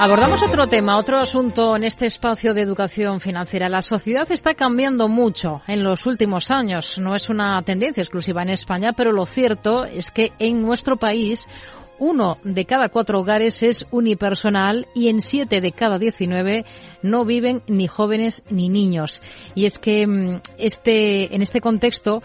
Abordamos 0.00 0.44
otro 0.44 0.68
tema, 0.68 0.96
otro 0.96 1.18
asunto 1.18 1.74
en 1.74 1.82
este 1.82 2.06
espacio 2.06 2.54
de 2.54 2.62
educación 2.62 3.20
financiera. 3.20 3.68
La 3.68 3.82
sociedad 3.82 4.30
está 4.30 4.54
cambiando 4.54 5.08
mucho 5.08 5.60
en 5.66 5.82
los 5.82 6.06
últimos 6.06 6.52
años. 6.52 7.00
No 7.00 7.16
es 7.16 7.28
una 7.28 7.60
tendencia 7.62 8.02
exclusiva 8.02 8.42
en 8.42 8.50
España, 8.50 8.92
pero 8.92 9.10
lo 9.10 9.26
cierto 9.26 9.84
es 9.84 10.12
que 10.12 10.32
en 10.38 10.62
nuestro 10.62 10.98
país 10.98 11.48
uno 11.98 12.38
de 12.44 12.64
cada 12.64 12.88
cuatro 12.88 13.20
hogares 13.20 13.62
es 13.62 13.86
unipersonal 13.90 14.86
y 14.94 15.08
en 15.08 15.20
siete 15.20 15.60
de 15.60 15.72
cada 15.72 15.98
diecinueve 15.98 16.64
no 17.02 17.24
viven 17.24 17.62
ni 17.66 17.86
jóvenes 17.86 18.44
ni 18.50 18.68
niños. 18.68 19.22
Y 19.54 19.64
es 19.64 19.78
que 19.78 20.06
mm, 20.06 20.40
este, 20.58 21.34
en 21.34 21.42
este 21.42 21.60
contexto 21.60 22.22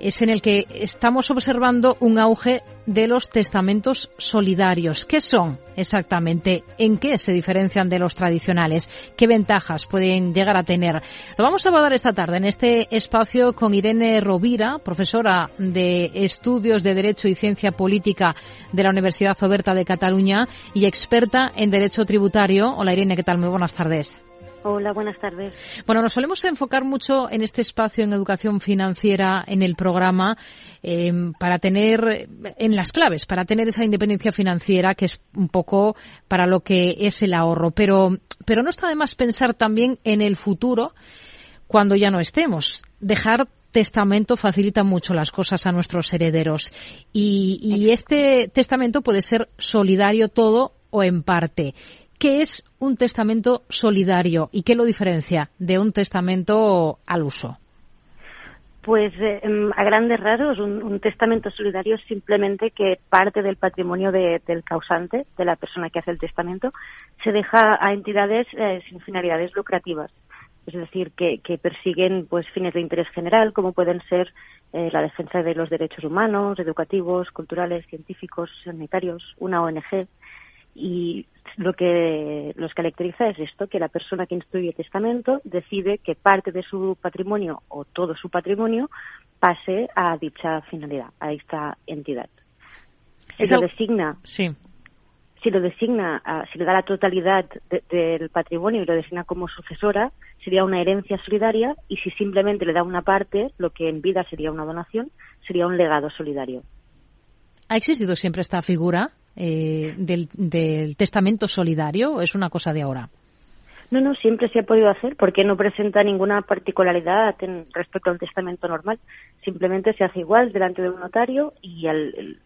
es 0.00 0.22
en 0.22 0.30
el 0.30 0.42
que 0.42 0.66
estamos 0.70 1.30
observando 1.30 1.96
un 2.00 2.18
auge 2.18 2.62
de 2.86 3.06
los 3.06 3.28
testamentos 3.28 4.10
solidarios. 4.16 5.04
¿Qué 5.04 5.20
son 5.20 5.58
exactamente? 5.76 6.64
¿En 6.78 6.96
qué 6.96 7.18
se 7.18 7.32
diferencian 7.32 7.88
de 7.88 7.98
los 7.98 8.14
tradicionales? 8.14 8.88
¿Qué 9.16 9.26
ventajas 9.26 9.86
pueden 9.86 10.32
llegar 10.32 10.56
a 10.56 10.62
tener? 10.62 11.02
Lo 11.36 11.44
vamos 11.44 11.64
a 11.64 11.68
abordar 11.68 11.92
esta 11.92 12.12
tarde 12.12 12.38
en 12.38 12.44
este 12.44 12.88
espacio 12.96 13.52
con 13.52 13.74
Irene 13.74 14.20
Rovira, 14.20 14.78
profesora 14.78 15.50
de 15.58 16.10
Estudios 16.14 16.82
de 16.82 16.94
Derecho 16.94 17.28
y 17.28 17.34
Ciencia 17.34 17.72
Política 17.72 18.34
de 18.72 18.82
la 18.82 18.90
Universidad 18.90 19.36
Oberta 19.42 19.74
de 19.74 19.84
Cataluña 19.84 20.48
y 20.72 20.86
experta 20.86 21.52
en 21.54 21.70
Derecho 21.70 22.04
Tributario. 22.04 22.74
Hola 22.74 22.92
Irene, 22.92 23.16
¿qué 23.16 23.22
tal? 23.22 23.38
Muy 23.38 23.50
buenas 23.50 23.74
tardes. 23.74 24.27
Hola, 24.64 24.92
buenas 24.92 25.18
tardes. 25.18 25.54
Bueno, 25.86 26.02
nos 26.02 26.12
solemos 26.12 26.44
enfocar 26.44 26.84
mucho 26.84 27.30
en 27.30 27.42
este 27.42 27.60
espacio 27.62 28.02
en 28.02 28.12
educación 28.12 28.60
financiera 28.60 29.44
en 29.46 29.62
el 29.62 29.76
programa 29.76 30.36
eh, 30.82 31.12
para 31.38 31.58
tener 31.60 32.28
en 32.56 32.74
las 32.74 32.90
claves, 32.90 33.24
para 33.24 33.44
tener 33.44 33.68
esa 33.68 33.84
independencia 33.84 34.32
financiera 34.32 34.94
que 34.94 35.04
es 35.04 35.20
un 35.36 35.48
poco 35.48 35.96
para 36.26 36.46
lo 36.46 36.60
que 36.60 36.96
es 36.98 37.22
el 37.22 37.34
ahorro. 37.34 37.70
Pero, 37.70 38.18
pero 38.44 38.62
no 38.62 38.70
está 38.70 38.88
de 38.88 38.96
más 38.96 39.14
pensar 39.14 39.54
también 39.54 40.00
en 40.02 40.22
el 40.22 40.34
futuro 40.34 40.92
cuando 41.68 41.94
ya 41.94 42.10
no 42.10 42.18
estemos. 42.18 42.82
Dejar 42.98 43.46
testamento 43.70 44.36
facilita 44.36 44.82
mucho 44.82 45.14
las 45.14 45.30
cosas 45.30 45.66
a 45.66 45.72
nuestros 45.72 46.12
herederos 46.12 46.72
y, 47.12 47.60
y 47.62 47.90
este 47.90 48.48
testamento 48.48 49.02
puede 49.02 49.22
ser 49.22 49.50
solidario 49.58 50.28
todo 50.28 50.72
o 50.90 51.04
en 51.04 51.22
parte. 51.22 51.74
¿Qué 52.18 52.40
es 52.40 52.64
un 52.80 52.96
testamento 52.96 53.62
solidario 53.68 54.48
y 54.50 54.64
qué 54.64 54.74
lo 54.74 54.84
diferencia 54.84 55.50
de 55.60 55.78
un 55.78 55.92
testamento 55.92 56.98
al 57.06 57.22
uso? 57.22 57.58
Pues 58.82 59.12
eh, 59.20 59.40
em, 59.42 59.70
a 59.76 59.84
grandes 59.84 60.18
rasgos, 60.18 60.58
un, 60.58 60.98
testamento 60.98 61.50
solidario 61.50 61.94
es 61.94 62.00
simplemente 62.08 62.70
que 62.70 62.98
parte 63.08 63.42
del 63.42 63.56
patrimonio 63.56 64.10
del 64.10 64.64
causante, 64.64 65.26
de 65.36 65.44
la 65.44 65.56
persona 65.56 65.90
que 65.90 66.00
hace 66.00 66.10
el 66.10 66.18
testamento, 66.18 66.72
se 67.22 67.30
deja 67.30 67.78
a 67.80 67.92
entidades 67.92 68.46
eh, 68.56 68.80
sin 68.88 69.00
finalidades 69.00 69.54
lucrativas. 69.54 70.10
Es 70.66 70.74
decir, 70.74 71.12
que, 71.12 71.40
persiguen 71.62 72.26
pues 72.26 72.48
fines 72.50 72.74
de 72.74 72.80
interés 72.80 73.08
general, 73.10 73.52
como 73.52 73.72
pueden 73.72 74.00
ser 74.08 74.32
eh, 74.72 74.90
la 74.92 75.02
defensa 75.02 75.42
de 75.42 75.54
los 75.54 75.70
derechos 75.70 76.04
humanos, 76.04 76.58
educativos, 76.58 77.30
culturales, 77.30 77.86
científicos, 77.86 78.50
sanitarios, 78.64 79.36
una 79.38 79.62
ONG. 79.62 80.08
Y 80.74 81.26
lo 81.56 81.72
que 81.72 82.52
los 82.56 82.74
caracteriza 82.74 83.28
es 83.28 83.38
esto, 83.38 83.66
que 83.66 83.78
la 83.78 83.88
persona 83.88 84.26
que 84.26 84.34
instruye 84.34 84.68
el 84.68 84.74
testamento 84.74 85.40
decide 85.44 85.98
que 85.98 86.14
parte 86.14 86.52
de 86.52 86.62
su 86.62 86.96
patrimonio 87.00 87.62
o 87.68 87.84
todo 87.84 88.14
su 88.16 88.28
patrimonio 88.28 88.90
pase 89.38 89.88
a 89.94 90.16
dicha 90.16 90.60
finalidad, 90.62 91.08
a 91.20 91.32
esta 91.32 91.78
entidad. 91.86 92.28
Si 93.38 93.46
lo 93.52 93.60
designa, 93.60 94.16
sí. 94.24 94.48
si 95.42 95.50
lo 95.50 95.60
designa, 95.60 96.22
si 96.52 96.58
le 96.58 96.64
da 96.64 96.72
la 96.72 96.82
totalidad 96.82 97.44
del 97.90 98.30
patrimonio 98.30 98.82
y 98.82 98.86
lo 98.86 98.94
designa 98.94 99.24
como 99.24 99.46
sucesora, 99.48 100.12
sería 100.42 100.64
una 100.64 100.80
herencia 100.80 101.18
solidaria 101.24 101.76
y 101.88 101.96
si 101.98 102.10
simplemente 102.12 102.64
le 102.64 102.72
da 102.72 102.82
una 102.82 103.02
parte, 103.02 103.52
lo 103.58 103.70
que 103.70 103.88
en 103.88 104.00
vida 104.02 104.24
sería 104.28 104.50
una 104.50 104.64
donación, 104.64 105.10
sería 105.46 105.66
un 105.66 105.76
legado 105.76 106.10
solidario. 106.10 106.62
¿Ha 107.68 107.76
existido 107.76 108.16
siempre 108.16 108.40
esta 108.40 108.62
figura? 108.62 109.08
Eh, 109.40 109.94
del, 109.96 110.96
testamento 110.96 111.46
solidario 111.46 112.20
es 112.20 112.34
una 112.34 112.50
cosa 112.50 112.72
de 112.72 112.82
ahora? 112.82 113.08
No, 113.92 114.00
no, 114.00 114.16
siempre 114.16 114.48
se 114.48 114.58
ha 114.58 114.62
podido 114.64 114.90
hacer 114.90 115.14
porque 115.14 115.44
no 115.44 115.56
presenta 115.56 116.02
ninguna 116.02 116.42
particularidad 116.42 117.36
respecto 117.72 118.10
al 118.10 118.18
testamento 118.18 118.66
normal. 118.66 118.98
Simplemente 119.44 119.94
se 119.94 120.02
hace 120.02 120.18
igual 120.20 120.52
delante 120.52 120.82
de 120.82 120.90
un 120.90 120.98
notario 120.98 121.52
y 121.62 121.86
al, 121.86 122.38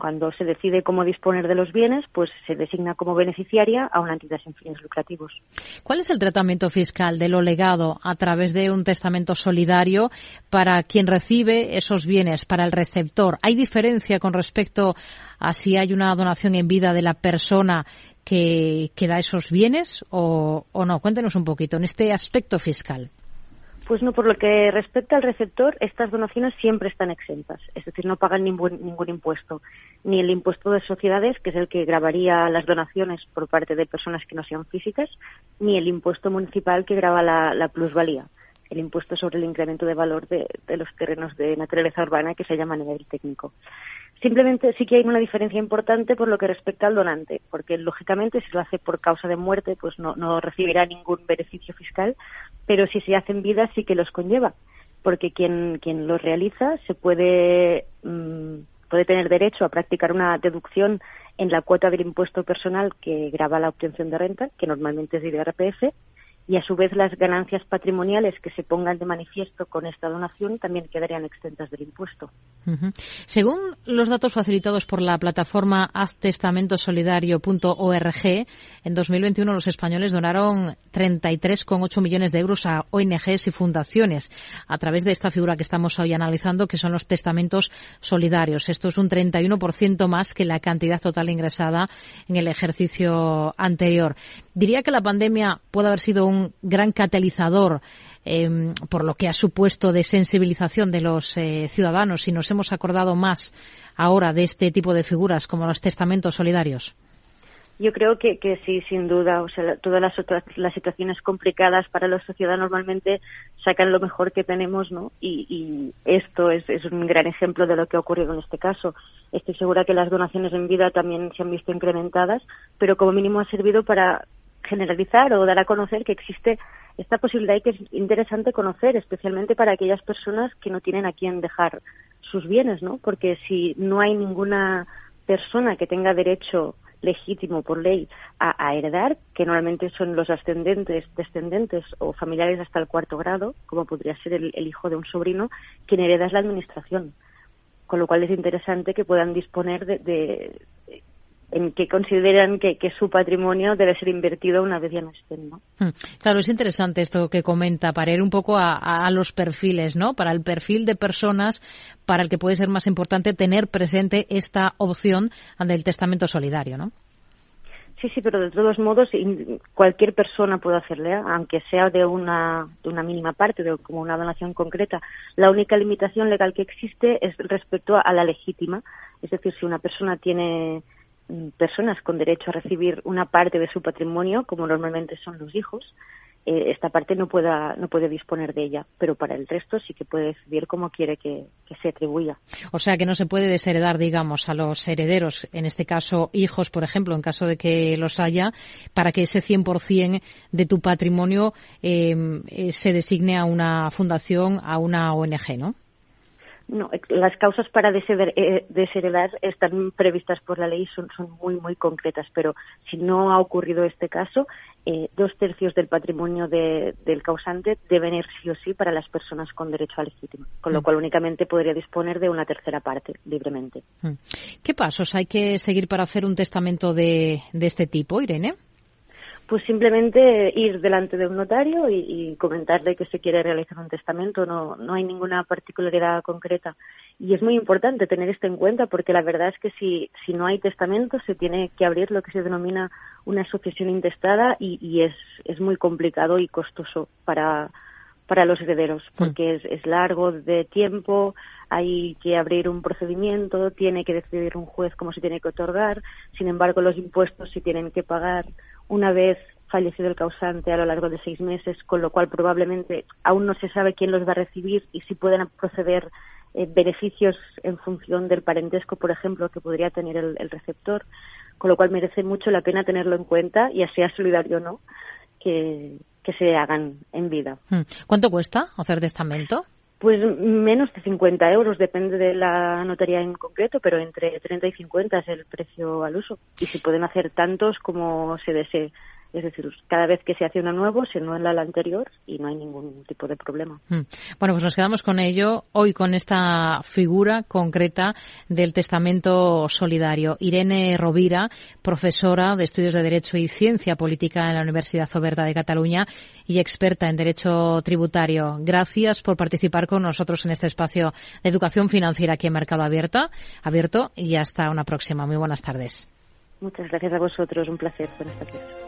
cuando 0.00 0.32
se 0.32 0.44
decide 0.44 0.82
cómo 0.82 1.04
disponer 1.04 1.46
de 1.46 1.54
los 1.54 1.72
bienes, 1.72 2.04
pues 2.12 2.30
se 2.48 2.56
designa 2.56 2.96
como 2.96 3.14
beneficiaria 3.14 3.86
a 3.86 4.00
una 4.00 4.14
entidad 4.14 4.40
sin 4.42 4.54
fines 4.54 4.82
lucrativos. 4.82 5.32
¿Cuál 5.84 6.00
es 6.00 6.10
el 6.10 6.18
tratamiento 6.18 6.68
fiscal 6.70 7.20
de 7.20 7.28
lo 7.28 7.40
legado 7.40 8.00
a 8.02 8.16
través 8.16 8.52
de 8.52 8.72
un 8.72 8.82
testamento 8.82 9.36
solidario 9.36 10.10
para 10.50 10.82
quien 10.82 11.06
recibe 11.06 11.76
esos 11.76 12.06
bienes, 12.06 12.44
para 12.44 12.64
el 12.64 12.72
receptor? 12.72 13.38
¿Hay 13.42 13.54
diferencia 13.54 14.18
con 14.18 14.32
respecto 14.32 14.96
a 15.38 15.52
si 15.52 15.76
hay 15.76 15.92
una 15.92 16.12
donación 16.16 16.56
en 16.56 16.66
vida 16.66 16.92
de 16.92 17.02
la 17.02 17.14
persona 17.14 17.86
que, 18.24 18.90
da 19.08 19.18
esos 19.18 19.50
bienes 19.50 20.04
o, 20.10 20.66
o 20.72 20.84
no? 20.84 20.98
Cuéntenos 20.98 21.36
un 21.36 21.44
poquito 21.44 21.76
en 21.76 21.84
este 21.84 22.12
aspecto 22.12 22.58
fiscal. 22.58 23.10
Pues 23.90 24.04
no, 24.04 24.12
por 24.12 24.24
lo 24.24 24.36
que 24.36 24.70
respecta 24.70 25.16
al 25.16 25.24
receptor, 25.24 25.76
estas 25.80 26.12
donaciones 26.12 26.54
siempre 26.60 26.88
están 26.88 27.10
exentas, 27.10 27.60
es 27.74 27.84
decir, 27.84 28.06
no 28.06 28.14
pagan 28.14 28.44
ningún, 28.44 28.78
ningún 28.84 29.08
impuesto, 29.08 29.62
ni 30.04 30.20
el 30.20 30.30
impuesto 30.30 30.70
de 30.70 30.80
sociedades, 30.82 31.40
que 31.40 31.50
es 31.50 31.56
el 31.56 31.66
que 31.66 31.84
grabaría 31.84 32.48
las 32.50 32.66
donaciones 32.66 33.26
por 33.34 33.48
parte 33.48 33.74
de 33.74 33.86
personas 33.86 34.24
que 34.26 34.36
no 34.36 34.44
sean 34.44 34.64
físicas, 34.64 35.10
ni 35.58 35.76
el 35.76 35.88
impuesto 35.88 36.30
municipal 36.30 36.84
que 36.84 36.94
graba 36.94 37.20
la, 37.24 37.66
plusvalía, 37.66 38.26
el 38.70 38.78
impuesto 38.78 39.16
sobre 39.16 39.38
el 39.38 39.44
incremento 39.44 39.86
de 39.86 39.94
valor 39.94 40.28
de, 40.28 40.46
de 40.68 40.76
los 40.76 40.88
terrenos 40.96 41.36
de 41.36 41.56
naturaleza 41.56 42.04
urbana 42.04 42.36
que 42.36 42.44
se 42.44 42.56
llama 42.56 42.74
a 42.74 42.78
nivel 42.78 43.04
técnico. 43.06 43.52
Simplemente 44.22 44.74
sí 44.74 44.84
que 44.84 44.96
hay 44.96 45.02
una 45.02 45.18
diferencia 45.18 45.58
importante 45.58 46.14
por 46.14 46.28
lo 46.28 46.36
que 46.36 46.46
respecta 46.46 46.86
al 46.86 46.94
donante, 46.94 47.40
porque 47.50 47.78
lógicamente 47.78 48.42
si 48.42 48.52
lo 48.52 48.60
hace 48.60 48.78
por 48.78 49.00
causa 49.00 49.28
de 49.28 49.36
muerte, 49.36 49.76
pues 49.80 49.98
no, 49.98 50.14
no 50.14 50.40
recibirá 50.40 50.84
ningún 50.84 51.26
beneficio 51.26 51.72
fiscal, 51.74 52.14
pero 52.70 52.86
si 52.86 53.00
se 53.00 53.16
hace 53.16 53.32
en 53.32 53.42
vida 53.42 53.68
sí 53.74 53.82
que 53.82 53.96
los 53.96 54.12
conlleva, 54.12 54.54
porque 55.02 55.32
quien, 55.32 55.80
quien 55.82 56.06
lo 56.06 56.18
realiza 56.18 56.76
se 56.86 56.94
puede, 56.94 57.86
mm, 58.04 58.58
puede 58.88 59.04
tener 59.04 59.28
derecho 59.28 59.64
a 59.64 59.70
practicar 59.70 60.12
una 60.12 60.38
deducción 60.38 61.00
en 61.36 61.48
la 61.48 61.62
cuota 61.62 61.90
del 61.90 62.02
impuesto 62.02 62.44
personal 62.44 62.92
que 63.00 63.28
graba 63.30 63.58
la 63.58 63.70
obtención 63.70 64.08
de 64.08 64.18
renta, 64.18 64.50
que 64.56 64.68
normalmente 64.68 65.16
es 65.16 65.24
de 65.24 65.30
IRPF, 65.30 65.92
y 66.48 66.56
a 66.56 66.62
su 66.62 66.74
vez 66.74 66.92
las 66.96 67.14
ganancias 67.16 67.62
patrimoniales 67.64 68.34
que 68.40 68.50
se 68.50 68.64
pongan 68.64 68.98
de 68.98 69.06
manifiesto 69.06 69.66
con 69.66 69.86
esta 69.86 70.08
donación 70.08 70.58
también 70.58 70.88
quedarían 70.88 71.24
exentas 71.24 71.70
del 71.70 71.82
impuesto. 71.82 72.32
Según 73.26 73.76
los 73.86 74.08
datos 74.08 74.32
facilitados 74.32 74.86
por 74.86 75.00
la 75.00 75.16
plataforma 75.18 75.88
haztestamentosolidario.org, 75.94 78.46
en 78.84 78.94
2021 78.94 79.52
los 79.52 79.68
españoles 79.68 80.12
donaron 80.12 80.76
33,8 80.92 82.02
millones 82.02 82.32
de 82.32 82.40
euros 82.40 82.66
a 82.66 82.84
ONGs 82.90 83.46
y 83.46 83.50
fundaciones 83.50 84.30
a 84.66 84.76
través 84.78 85.04
de 85.04 85.12
esta 85.12 85.30
figura 85.30 85.56
que 85.56 85.62
estamos 85.62 86.00
hoy 86.00 86.14
analizando, 86.14 86.66
que 86.66 86.76
son 86.76 86.92
los 86.92 87.06
testamentos 87.06 87.70
solidarios. 88.00 88.68
Esto 88.68 88.88
es 88.88 88.98
un 88.98 89.08
31% 89.08 90.08
más 90.08 90.34
que 90.34 90.44
la 90.44 90.58
cantidad 90.58 91.00
total 91.00 91.30
ingresada 91.30 91.86
en 92.28 92.36
el 92.36 92.48
ejercicio 92.48 93.54
anterior. 93.56 94.16
Diría 94.54 94.82
que 94.82 94.90
la 94.90 95.00
pandemia 95.00 95.60
puede 95.70 95.88
haber 95.88 96.00
sido 96.00 96.26
un 96.26 96.52
gran 96.60 96.92
catalizador 96.92 97.80
em, 98.24 98.74
por 98.88 99.04
lo 99.04 99.14
que 99.14 99.28
ha 99.28 99.32
supuesto 99.32 99.92
de 99.92 100.02
sensibilización 100.02 100.90
de 100.90 101.00
los 101.00 101.36
eh, 101.36 101.68
ciudadanos 101.68 102.26
y 102.26 102.32
nos 102.32 102.50
hemos 102.50 102.72
acordado 102.72 103.14
más 103.14 103.54
ahora 103.96 104.32
de 104.32 104.42
este 104.42 104.70
tipo 104.72 104.92
de 104.92 105.04
figuras 105.04 105.46
como 105.46 105.66
los 105.66 105.80
testamentos 105.80 106.34
solidarios. 106.34 106.96
Yo 107.80 107.94
creo 107.94 108.18
que, 108.18 108.38
sí, 108.66 108.82
sin 108.90 109.08
duda. 109.08 109.42
O 109.42 109.48
sea, 109.48 109.74
todas 109.78 110.02
las 110.02 110.12
las 110.56 110.74
situaciones 110.74 111.22
complicadas 111.22 111.88
para 111.88 112.08
la 112.08 112.20
sociedad 112.26 112.58
normalmente 112.58 113.22
sacan 113.64 113.90
lo 113.90 113.98
mejor 114.00 114.32
que 114.32 114.44
tenemos, 114.44 114.92
¿no? 114.92 115.12
Y, 115.18 115.94
esto 116.04 116.50
es, 116.50 116.68
es, 116.68 116.84
un 116.84 117.06
gran 117.06 117.26
ejemplo 117.26 117.66
de 117.66 117.76
lo 117.76 117.86
que 117.86 117.96
ha 117.96 118.00
ocurrido 118.00 118.34
en 118.34 118.40
este 118.40 118.58
caso. 118.58 118.94
Estoy 119.32 119.54
segura 119.54 119.86
que 119.86 119.94
las 119.94 120.10
donaciones 120.10 120.52
en 120.52 120.68
vida 120.68 120.90
también 120.90 121.32
se 121.34 121.42
han 121.42 121.50
visto 121.50 121.72
incrementadas, 121.72 122.42
pero 122.76 122.96
como 122.96 123.12
mínimo 123.12 123.40
ha 123.40 123.46
servido 123.46 123.82
para 123.82 124.26
generalizar 124.70 125.32
o 125.32 125.44
dar 125.44 125.58
a 125.58 125.64
conocer 125.64 126.04
que 126.04 126.12
existe 126.12 126.58
esta 126.96 127.18
posibilidad 127.18 127.56
y 127.56 127.60
que 127.62 127.70
es 127.70 127.80
interesante 127.92 128.52
conocer, 128.52 128.96
especialmente 128.96 129.56
para 129.56 129.72
aquellas 129.72 130.02
personas 130.02 130.54
que 130.62 130.70
no 130.70 130.80
tienen 130.80 131.06
a 131.06 131.12
quién 131.12 131.40
dejar 131.40 131.82
sus 132.20 132.46
bienes, 132.46 132.82
¿no? 132.82 132.98
Porque 132.98 133.36
si 133.48 133.74
no 133.76 134.00
hay 134.00 134.14
ninguna 134.14 134.86
persona 135.26 135.76
que 135.76 135.86
tenga 135.86 136.14
derecho 136.14 136.76
legítimo 137.02 137.62
por 137.62 137.78
ley 137.78 138.08
a, 138.38 138.74
heredar, 138.74 139.16
que 139.34 139.46
normalmente 139.46 139.88
son 139.90 140.14
los 140.14 140.28
ascendentes, 140.28 141.04
descendentes 141.16 141.84
o 141.98 142.12
familiares 142.12 142.60
hasta 142.60 142.78
el 142.78 142.86
cuarto 142.86 143.16
grado, 143.16 143.54
como 143.66 143.86
podría 143.86 144.16
ser 144.22 144.34
el, 144.34 144.66
hijo 144.66 144.90
de 144.90 144.96
un 144.96 145.04
sobrino, 145.04 145.50
quien 145.86 146.00
hereda 146.00 146.26
es 146.26 146.32
la 146.32 146.40
administración. 146.40 147.14
Con 147.86 147.98
lo 147.98 148.06
cual 148.06 148.22
es 148.22 148.30
interesante 148.30 148.92
que 148.92 149.06
puedan 149.06 149.32
disponer 149.32 149.86
de, 149.86 150.60
en 151.52 151.72
que 151.72 151.88
consideran 151.88 152.58
que, 152.58 152.78
su 152.98 153.10
patrimonio 153.10 153.76
debe 153.76 153.98
ser 153.98 154.08
invertido 154.08 154.62
una 154.62 154.78
vez 154.78 154.92
ya 154.92 155.00
no 155.00 155.10
estén, 155.10 155.50
¿no? 155.50 155.60
Hmm. 155.78 155.90
Claro, 156.18 156.40
es 156.40 156.48
interesante 156.48 157.00
esto 157.00 157.28
que 157.28 157.42
comenta, 157.42 157.92
para 157.92 158.12
ir 158.12 158.22
un 158.22 158.30
poco 158.30 158.56
a, 158.56 159.10
los 159.10 159.32
perfiles, 159.32 159.96
¿no? 159.96 160.14
Para 160.14 160.30
el 160.32 160.42
perfil 160.42 160.84
de 160.86 160.94
personas 160.94 161.62
para 162.06 162.22
el 162.22 162.28
que 162.28 162.38
puede 162.38 162.56
ser 162.56 162.68
más 162.68 162.86
importante 162.86 163.34
tener 163.34 163.68
presente 163.68 164.26
esta 164.30 164.74
opción 164.78 165.30
del 165.58 165.84
testamento 165.84 166.26
solidario, 166.26 166.76
¿no? 166.78 166.92
Sí, 168.00 168.08
sí, 168.14 168.22
pero 168.22 168.40
de 168.40 168.50
todos 168.50 168.78
modos 168.78 169.10
cualquier 169.74 170.14
persona 170.14 170.56
puede 170.56 170.78
hacerle, 170.78 171.12
¿eh? 171.12 171.22
aunque 171.26 171.60
sea 171.70 171.90
de 171.90 172.06
una, 172.06 172.66
de 172.82 172.88
una 172.88 173.02
mínima 173.02 173.34
parte, 173.34 173.62
de 173.62 173.76
como 173.76 174.00
una 174.00 174.16
donación 174.16 174.54
concreta. 174.54 175.02
La 175.36 175.50
única 175.50 175.76
limitación 175.76 176.30
legal 176.30 176.54
que 176.54 176.62
existe 176.62 177.24
es 177.24 177.36
respecto 177.36 178.00
a 178.02 178.12
la 178.14 178.24
legítima. 178.24 178.82
Es 179.20 179.30
decir, 179.30 179.52
si 179.52 179.66
una 179.66 179.78
persona 179.78 180.16
tiene 180.16 180.82
personas 181.56 182.00
con 182.02 182.18
derecho 182.18 182.50
a 182.50 182.54
recibir 182.54 183.00
una 183.04 183.26
parte 183.26 183.58
de 183.58 183.68
su 183.68 183.82
patrimonio, 183.82 184.44
como 184.44 184.66
normalmente 184.66 185.16
son 185.16 185.38
los 185.38 185.54
hijos, 185.54 185.94
eh, 186.46 186.70
esta 186.70 186.88
parte 186.88 187.14
no 187.14 187.28
pueda 187.28 187.76
no 187.76 187.88
puede 187.88 188.08
disponer 188.08 188.54
de 188.54 188.64
ella, 188.64 188.86
pero 188.96 189.14
para 189.14 189.34
el 189.34 189.46
resto 189.46 189.78
sí 189.78 189.92
que 189.92 190.06
puede 190.06 190.28
decidir 190.28 190.66
cómo 190.66 190.88
quiere 190.88 191.18
que, 191.18 191.44
se 191.82 191.88
atribuya. 191.88 192.38
O 192.72 192.78
sea 192.78 192.96
que 192.96 193.04
no 193.04 193.14
se 193.14 193.26
puede 193.26 193.46
desheredar, 193.46 193.98
digamos, 193.98 194.48
a 194.48 194.54
los 194.54 194.88
herederos, 194.88 195.46
en 195.52 195.66
este 195.66 195.84
caso 195.84 196.30
hijos, 196.32 196.70
por 196.70 196.82
ejemplo, 196.82 197.14
en 197.14 197.22
caso 197.22 197.46
de 197.46 197.56
que 197.56 197.96
los 197.98 198.20
haya, 198.20 198.44
para 198.94 199.12
que 199.12 199.22
ese 199.22 199.40
100% 199.40 200.22
de 200.50 200.66
tu 200.66 200.80
patrimonio 200.80 201.52
eh, 201.82 202.14
eh, 202.48 202.72
se 202.72 202.92
designe 202.92 203.36
a 203.36 203.44
una 203.44 203.90
fundación, 203.90 204.58
a 204.64 204.78
una 204.78 205.12
ONG, 205.12 205.58
¿no? 205.58 205.74
No, 206.70 206.88
las 207.08 207.36
causas 207.38 207.68
para 207.68 207.90
eh, 207.90 208.64
desheredar 208.68 209.30
están 209.42 209.90
previstas 209.90 210.38
por 210.40 210.60
la 210.60 210.68
ley, 210.68 210.86
son, 210.94 211.08
son 211.16 211.30
muy, 211.42 211.56
muy 211.56 211.74
concretas, 211.74 212.28
pero 212.32 212.54
si 212.88 212.96
no 212.96 213.32
ha 213.32 213.40
ocurrido 213.40 213.82
este 213.82 214.08
caso, 214.08 214.46
eh, 214.86 215.08
dos 215.16 215.36
tercios 215.36 215.74
del 215.74 215.88
patrimonio 215.88 216.46
del 216.46 217.22
causante 217.24 217.76
deben 217.88 218.14
ir 218.14 218.24
sí 218.40 218.50
o 218.50 218.54
sí 218.54 218.72
para 218.72 218.92
las 218.92 219.08
personas 219.08 219.52
con 219.52 219.72
derecho 219.72 220.00
a 220.00 220.04
legítimo, 220.04 220.46
con 220.60 220.72
lo 220.72 220.78
mm. 220.78 220.82
cual 220.84 220.96
únicamente 220.96 221.44
podría 221.44 221.74
disponer 221.74 222.20
de 222.20 222.28
una 222.28 222.44
tercera 222.44 222.78
parte 222.78 223.14
libremente. 223.24 223.82
Mm. 224.02 224.12
¿Qué 224.62 224.72
pasos 224.72 225.16
hay 225.16 225.26
que 225.26 225.58
seguir 225.58 225.88
para 225.88 226.04
hacer 226.04 226.24
un 226.24 226.36
testamento 226.36 226.94
de, 226.94 227.42
de 227.52 227.66
este 227.66 227.88
tipo, 227.88 228.22
Irene? 228.22 228.54
Pues 229.50 229.64
simplemente 229.64 230.52
ir 230.54 230.80
delante 230.80 231.16
de 231.16 231.26
un 231.26 231.34
notario 231.34 231.88
y, 231.90 232.36
comentarle 232.36 232.94
que 232.94 233.06
se 233.06 233.18
quiere 233.18 233.42
realizar 233.42 233.76
un 233.80 233.88
testamento. 233.88 234.46
No, 234.46 234.76
no 234.76 234.94
hay 234.94 235.02
ninguna 235.02 235.42
particularidad 235.42 236.22
concreta. 236.22 236.76
Y 237.18 237.34
es 237.34 237.42
muy 237.42 237.56
importante 237.56 238.06
tener 238.06 238.28
esto 238.28 238.46
en 238.46 238.56
cuenta 238.56 238.86
porque 238.86 239.12
la 239.12 239.22
verdad 239.22 239.48
es 239.48 239.58
que 239.58 239.72
si, 239.72 240.08
si 240.24 240.34
no 240.34 240.46
hay 240.46 240.60
testamento 240.60 241.18
se 241.26 241.34
tiene 241.34 241.72
que 241.76 241.84
abrir 241.84 242.12
lo 242.12 242.22
que 242.22 242.30
se 242.30 242.44
denomina 242.44 242.92
una 243.24 243.42
asociación 243.42 243.90
intestada 243.90 244.56
y, 244.60 245.00
es, 245.00 245.16
es 245.44 245.60
muy 245.60 245.76
complicado 245.76 246.38
y 246.38 246.46
costoso 246.46 247.08
para, 247.24 247.72
para 248.28 248.44
los 248.44 248.60
herederos 248.60 249.02
mm. 249.02 249.18
porque 249.18 249.56
es, 249.56 249.64
es, 249.64 249.84
largo 249.84 250.30
de 250.30 250.64
tiempo, 250.64 251.34
hay 251.70 252.16
que 252.22 252.36
abrir 252.36 252.68
un 252.68 252.82
procedimiento, 252.82 253.72
tiene 253.72 254.04
que 254.04 254.14
decidir 254.14 254.56
un 254.56 254.66
juez 254.66 254.94
cómo 254.94 255.12
se 255.12 255.20
tiene 255.20 255.40
que 255.40 255.48
otorgar, 255.48 256.04
sin 256.38 256.46
embargo 256.46 256.80
los 256.82 256.96
impuestos 256.96 257.50
se 257.50 257.60
tienen 257.60 257.90
que 257.90 258.04
pagar 258.04 258.46
una 258.90 259.12
vez 259.12 259.38
fallecido 259.68 260.08
el 260.08 260.16
causante 260.16 260.72
a 260.72 260.76
lo 260.76 260.84
largo 260.84 261.08
de 261.08 261.20
seis 261.24 261.40
meses, 261.40 261.82
con 261.84 262.02
lo 262.02 262.10
cual 262.10 262.28
probablemente 262.28 263.06
aún 263.22 263.46
no 263.46 263.54
se 263.54 263.68
sabe 263.68 263.94
quién 263.94 264.10
los 264.10 264.26
va 264.26 264.32
a 264.32 264.42
recibir 264.42 264.86
y 264.92 265.00
si 265.02 265.14
pueden 265.14 265.46
proceder 265.48 266.10
eh, 266.54 266.68
beneficios 266.68 267.38
en 267.62 267.78
función 267.78 268.26
del 268.26 268.42
parentesco, 268.42 268.96
por 268.96 269.12
ejemplo, 269.12 269.48
que 269.48 269.60
podría 269.60 269.90
tener 269.90 270.16
el, 270.16 270.50
receptor, 270.50 271.06
con 271.56 271.70
lo 271.70 271.76
cual 271.76 271.90
merece 271.90 272.24
mucho 272.24 272.50
la 272.50 272.62
pena 272.62 272.82
tenerlo 272.82 273.14
en 273.14 273.24
cuenta, 273.24 273.70
ya 273.72 273.88
sea 273.92 274.10
solidario 274.16 274.56
o 274.56 274.60
no, 274.60 274.80
que, 275.38 275.96
que 276.24 276.32
se 276.32 276.56
hagan 276.56 276.98
en 277.12 277.30
vida. 277.30 277.58
Hmm. 277.68 277.82
¿Cuánto 278.08 278.28
cuesta 278.28 278.70
hacer 278.76 278.98
testamento? 278.98 279.64
Pues 280.00 280.18
menos 280.38 280.90
de 280.94 281.02
50 281.02 281.52
euros, 281.52 281.76
depende 281.76 282.16
de 282.16 282.32
la 282.32 282.82
notaría 282.86 283.20
en 283.20 283.34
concreto, 283.34 283.80
pero 283.80 283.98
entre 283.98 284.40
30 284.40 284.68
y 284.68 284.72
50 284.72 285.18
es 285.18 285.28
el 285.28 285.44
precio 285.44 286.04
al 286.04 286.16
uso. 286.16 286.38
Y 286.58 286.64
se 286.64 286.78
pueden 286.78 287.04
hacer 287.04 287.28
tantos 287.28 287.78
como 287.78 288.38
se 288.38 288.54
desee. 288.54 288.92
Es 289.32 289.44
decir, 289.44 289.68
cada 289.86 290.06
vez 290.06 290.20
que 290.24 290.34
se 290.34 290.44
hace 290.44 290.60
uno 290.60 290.72
nuevo, 290.72 291.06
se 291.06 291.18
anula 291.18 291.52
la 291.52 291.62
anterior 291.62 292.10
y 292.26 292.38
no 292.38 292.48
hay 292.48 292.56
ningún 292.56 293.04
tipo 293.04 293.28
de 293.28 293.36
problema. 293.36 293.80
Hmm. 293.88 294.02
Bueno, 294.38 294.54
pues 294.54 294.64
nos 294.64 294.74
quedamos 294.74 295.02
con 295.02 295.20
ello 295.20 295.64
hoy 295.72 295.92
con 295.92 296.14
esta 296.14 296.80
figura 296.82 297.44
concreta 297.46 298.14
del 298.48 298.72
testamento 298.72 299.68
solidario. 299.68 300.36
Irene 300.40 300.96
Rovira, 300.96 301.48
profesora 301.80 302.56
de 302.56 302.64
Estudios 302.64 302.94
de 302.94 303.02
Derecho 303.02 303.36
y 303.36 303.46
Ciencia 303.46 303.94
Política 303.94 304.48
en 304.48 304.56
la 304.56 304.62
Universidad 304.62 305.08
Oberta 305.14 305.44
de 305.44 305.54
Cataluña 305.54 306.06
y 306.46 306.58
experta 306.58 307.08
en 307.08 307.16
Derecho 307.16 307.80
Tributario. 307.84 308.56
Gracias 308.60 309.22
por 309.22 309.36
participar 309.36 309.86
con 309.86 310.02
nosotros 310.02 310.44
en 310.44 310.50
este 310.50 310.66
espacio 310.66 311.12
de 311.42 311.50
educación 311.50 311.88
financiera 311.88 312.34
aquí 312.34 312.48
en 312.48 312.54
Mercado 312.54 312.82
Abierto, 312.82 313.30
abierto 313.62 314.10
y 314.16 314.34
hasta 314.34 314.70
una 314.70 314.84
próxima. 314.84 315.26
Muy 315.26 315.36
buenas 315.36 315.62
tardes. 315.62 316.08
Muchas 316.60 316.88
gracias 316.88 317.12
a 317.12 317.18
vosotros. 317.18 317.68
Un 317.68 317.78
placer. 317.78 318.08
Buenas 318.18 318.38
tardes. 318.38 318.80